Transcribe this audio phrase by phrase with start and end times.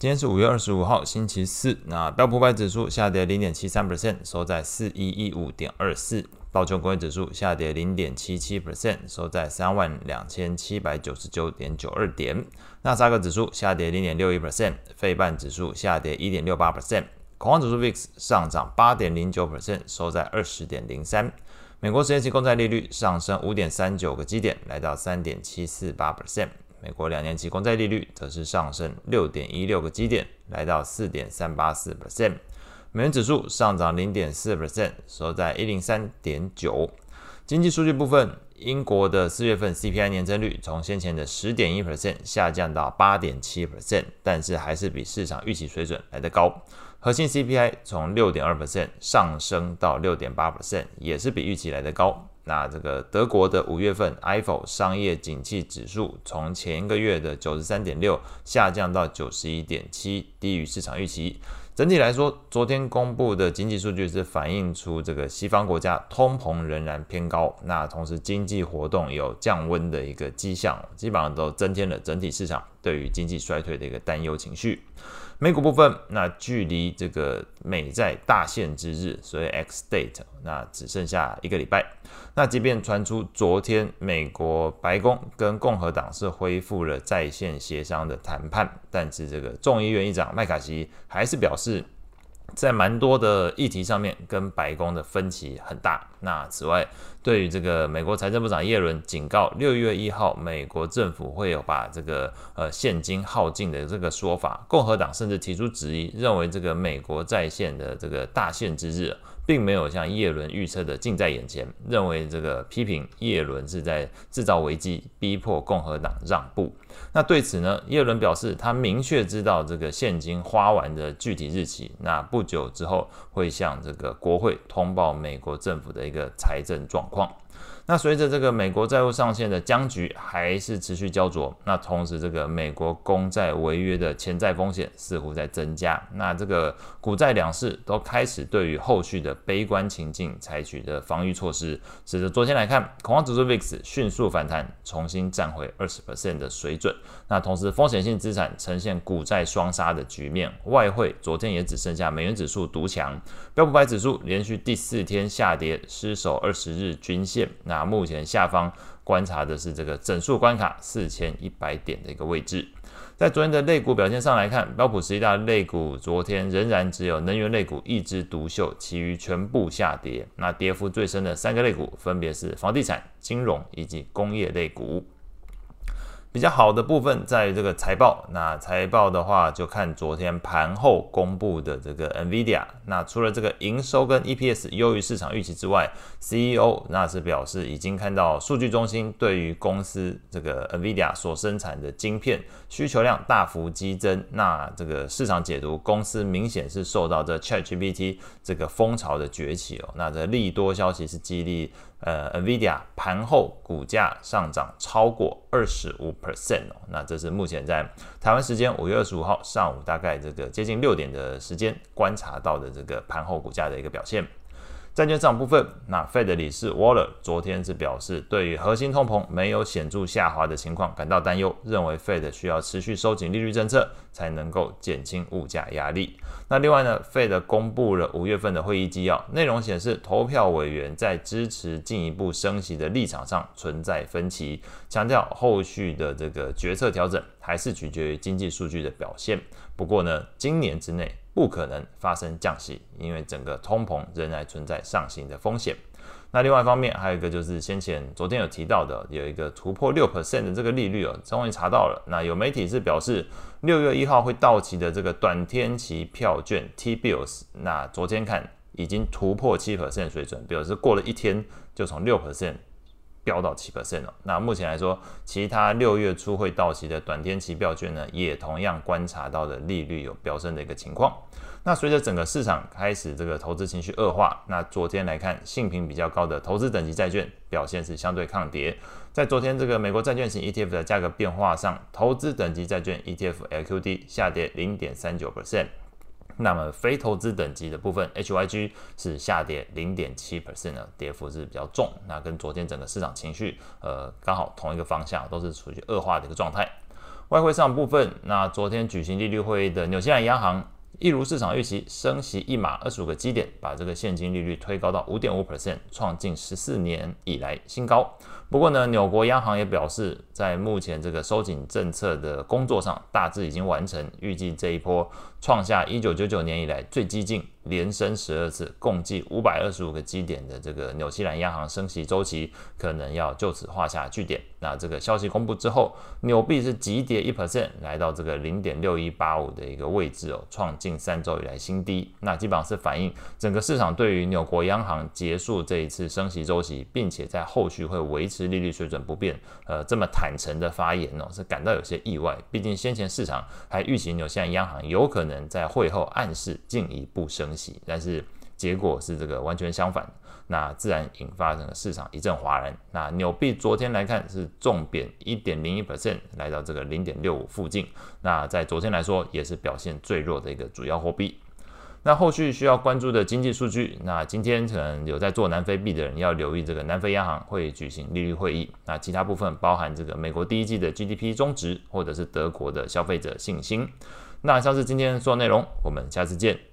[0.00, 1.76] 今天是五月二十五号，星期四。
[1.84, 6.26] 那标普五百指数下跌零点七三 percent，收在四一一五点二四。
[6.50, 12.46] 道琼工业指数下跌零点七七 percent，收在三万两千七百九十九点九二点。
[12.80, 17.04] 纳斯达克指数下跌零点六一 percent，费半指数下跌一点六八 percent。
[17.36, 21.30] 恐慌指数 VIX 上涨八点零九 percent，收在二十点零三。
[21.78, 26.48] 美国十年期公债利率上升五点三九个基点，来到三点七四八 percent。
[26.82, 32.34] 美国两年期公债利率则是上升六点一六个基点，来到四点三八四 percent。
[32.92, 36.90] 美元指数上涨零点四 percent，收在一零三点九。
[37.46, 46.62] 经济数据部分，英国的四月份 CPI 年增率从先前的十点一 percent 下降到八点七 percent，但是还是比市场预期水准来得高。
[46.98, 52.29] 核心 CPI 从六点二 percent 上升到六点八 percent，也是比预期来得高。
[52.44, 61.38] 那这个德国的五月份 Ifo 商业景气指数从前一个月的九十三点六下降到九十一点七，低于市场预期。
[61.72, 74.82] 整体来说，昨天公布的经济数据是反映出这个西方国家通膨仍然偏高，那同时经济活动有降温的一个迹象，基本上都增添了整体市场对于经济衰退的一个担忧情绪。
[75.38, 81.84] 美股部分，那距离这个美债大限之日，所以 X date，那只剩下一个礼拜。
[82.34, 91.84] 那即便传出昨天美国白宫跟共和党是恢复了在线协商的谈判，但是这个众议院议长麦卡锡还是表示。
[92.54, 96.06] 在蛮多的议题上面，跟白宫的分歧很大。
[96.20, 96.86] 那此外，
[97.22, 116.72] 对于这个美国财政部长耶伦警告，六月一号美国政府会有把这个呃现金耗尽的这个说法，共和党甚至提出质疑，认为这个美国在线的这个大限之日，并没有像耶伦预测的近在眼前，认为这个批评耶伦是在制造危机，逼迫共和党让步。
[117.12, 127.30] 那对此呢，耶伦表示，他明确知道这个现金花完的具体日期，那不久之后会向这个国会通报美国政府的一个财政状况。
[127.86, 146.94] 那随着这个美国债务上限的僵局还是持续焦灼，那同时这个美国公债违约的潜在风险似乎在增加，那这个股债两市都开始对于后续的悲观情境采取的防御措施，使得昨天来看，恐慌指数 VIX 迅速反弹，重新站回二十 percent 的水准。
[147.26, 153.20] 那同时风险性资产呈现股债双杀的局面，外汇昨天也只剩下美元指数独强，
[153.52, 157.39] 标普百指数连续第四天下跌，失守二十日均线。
[157.64, 158.72] 那目前下方
[159.04, 162.66] 观察的是这个整数关卡四千一百点的一个位置。
[163.16, 170.26] 在昨天的类股表现上来看，标普十一大类股昨天仍然只有能源类股一枝独秀，其余全部下跌。
[170.36, 175.04] 那跌幅最深的三个类股分别是房地产、金融以及工业类股。
[176.32, 185.90] 比较好的部分在于这个财报，那财报的话就看昨天盘后公布的这个 NVIDIA，那除了这个营收跟 EPS 优于市场预期之外
[186.20, 201.72] ，CEO 那是表示已经看到数据中心对于公司这个 NVIDIA 所生产的晶片需求量大幅激增，那这个市场解读公司明显是受到这 ChatGPT 这个风潮的崛起哦，那这利多消息是激励。
[202.02, 207.88] 呃，NVIDIA 盘后股价上涨超过二十五 percent 哦，那这是目前在
[208.20, 214.26] 台湾时间五月二十五号上午大概这个接近六点的时间观察到的这个盘后股价的一个表现。
[214.92, 226.18] 债券市场部分，那 Fed 理事 Waller 昨天是表示，对于核心通膨没有显著下滑的情况感到担忧，认为 Fed 需要持续收紧利率政策，才能够减轻物价压力。
[226.48, 239.40] 那另外呢，Fed 公布了五月份的会议纪要，内容显示投票委员在支持进一步升息的立场上存在分歧，强调后续的这个决策调整还是取决于经济数据的表现。
[239.76, 245.76] 不过呢，今年之内不可能发生降息，因为整个通膨仍然存在上行的风险。
[246.32, 252.02] 那另外一方面，还有一个就是先前昨天有提到的，有一个突破六 percent 的这个利率哦，终于查到了。
[252.06, 253.26] 那有媒体是表示，
[253.62, 261.44] 六月一号会到期的这个短天期票券 T-bills，那昨天看已经突破七 percent 水准，表示过了一天
[261.74, 262.54] 就从六 percent
[263.22, 264.14] 飙到七 percent 了。
[264.22, 271.16] 那目前来说，其他六月初会到期的短天期票券呢，也同样观察到的利率有飙升的一个情况。
[271.62, 278.74] 那随着整个市场开始这个投资情绪恶化，那昨天来看，性评比较高的投资等级债券表现是相对抗跌。
[279.12, 285.66] 在昨天这个美国债券型 ETF 的价格变化上，投资等级债券 ETF LQD 下跌零点三九 percent，
[286.40, 291.92] 那么非投资等级的部分 HYG 是下跌零点七 percent 的跌幅是比较重。
[292.08, 296.68] 那跟昨天整个市场情绪呃刚好同一个方向，都是处于恶化的一个状态。
[297.28, 300.68] 外汇市场部分，那昨天举行利率会议的纽西兰央行，
[301.00, 308.06] 一如市场预期，升息一码二十五个基点，把这个现金利率推高到五点五 percent，创近十四年以来新高。
[308.50, 315.10] 不过呢，纽国央行也表示，在目前这个收紧政策的工作上，大致已经完成，预计这一波
[315.40, 317.42] 创下一九九九年以来最激进。
[317.64, 324.40] 连升十二次，共计五百二十五个基点的这个纽西兰央行升息周期，可能要就此画下句点。
[324.60, 332.12] 那这个消息公布之后，纽币是急跌一 percent，来到这个零点六一八五的一个位置哦，创近三周以来新低。
[332.20, 342.36] 那基本上是反映整个市场对于纽国央行结束这一次升息周期，并且在后续会维持利率水准不变，呃，这么坦诚的发言哦，是感到有些意外。
[342.50, 347.49] 毕竟先前市场还预期纽西兰央行有可能在会后暗示进一步升。
[347.86, 348.24] 但是
[348.56, 350.06] 结果是这个完全相反，
[350.46, 352.76] 那自然引发整个市场一阵哗然。
[352.92, 357.86] 那纽币昨天来看是重贬一点零一 percent，来到这个零点六五附近。
[358.20, 361.38] 那在昨天来说也是表现最弱的一个主要货币。
[362.02, 368.70] 那后续需要关注的经济数据，那今天可能有在做南非币的人要留意这个南非央行会举行利率会议。
[368.86, 373.86] 那其他部分包含这个美国第一季的 GDP 终值，或者是德国的消费者信心。
[374.40, 376.69] 那像是今天所有内容，我们下次见。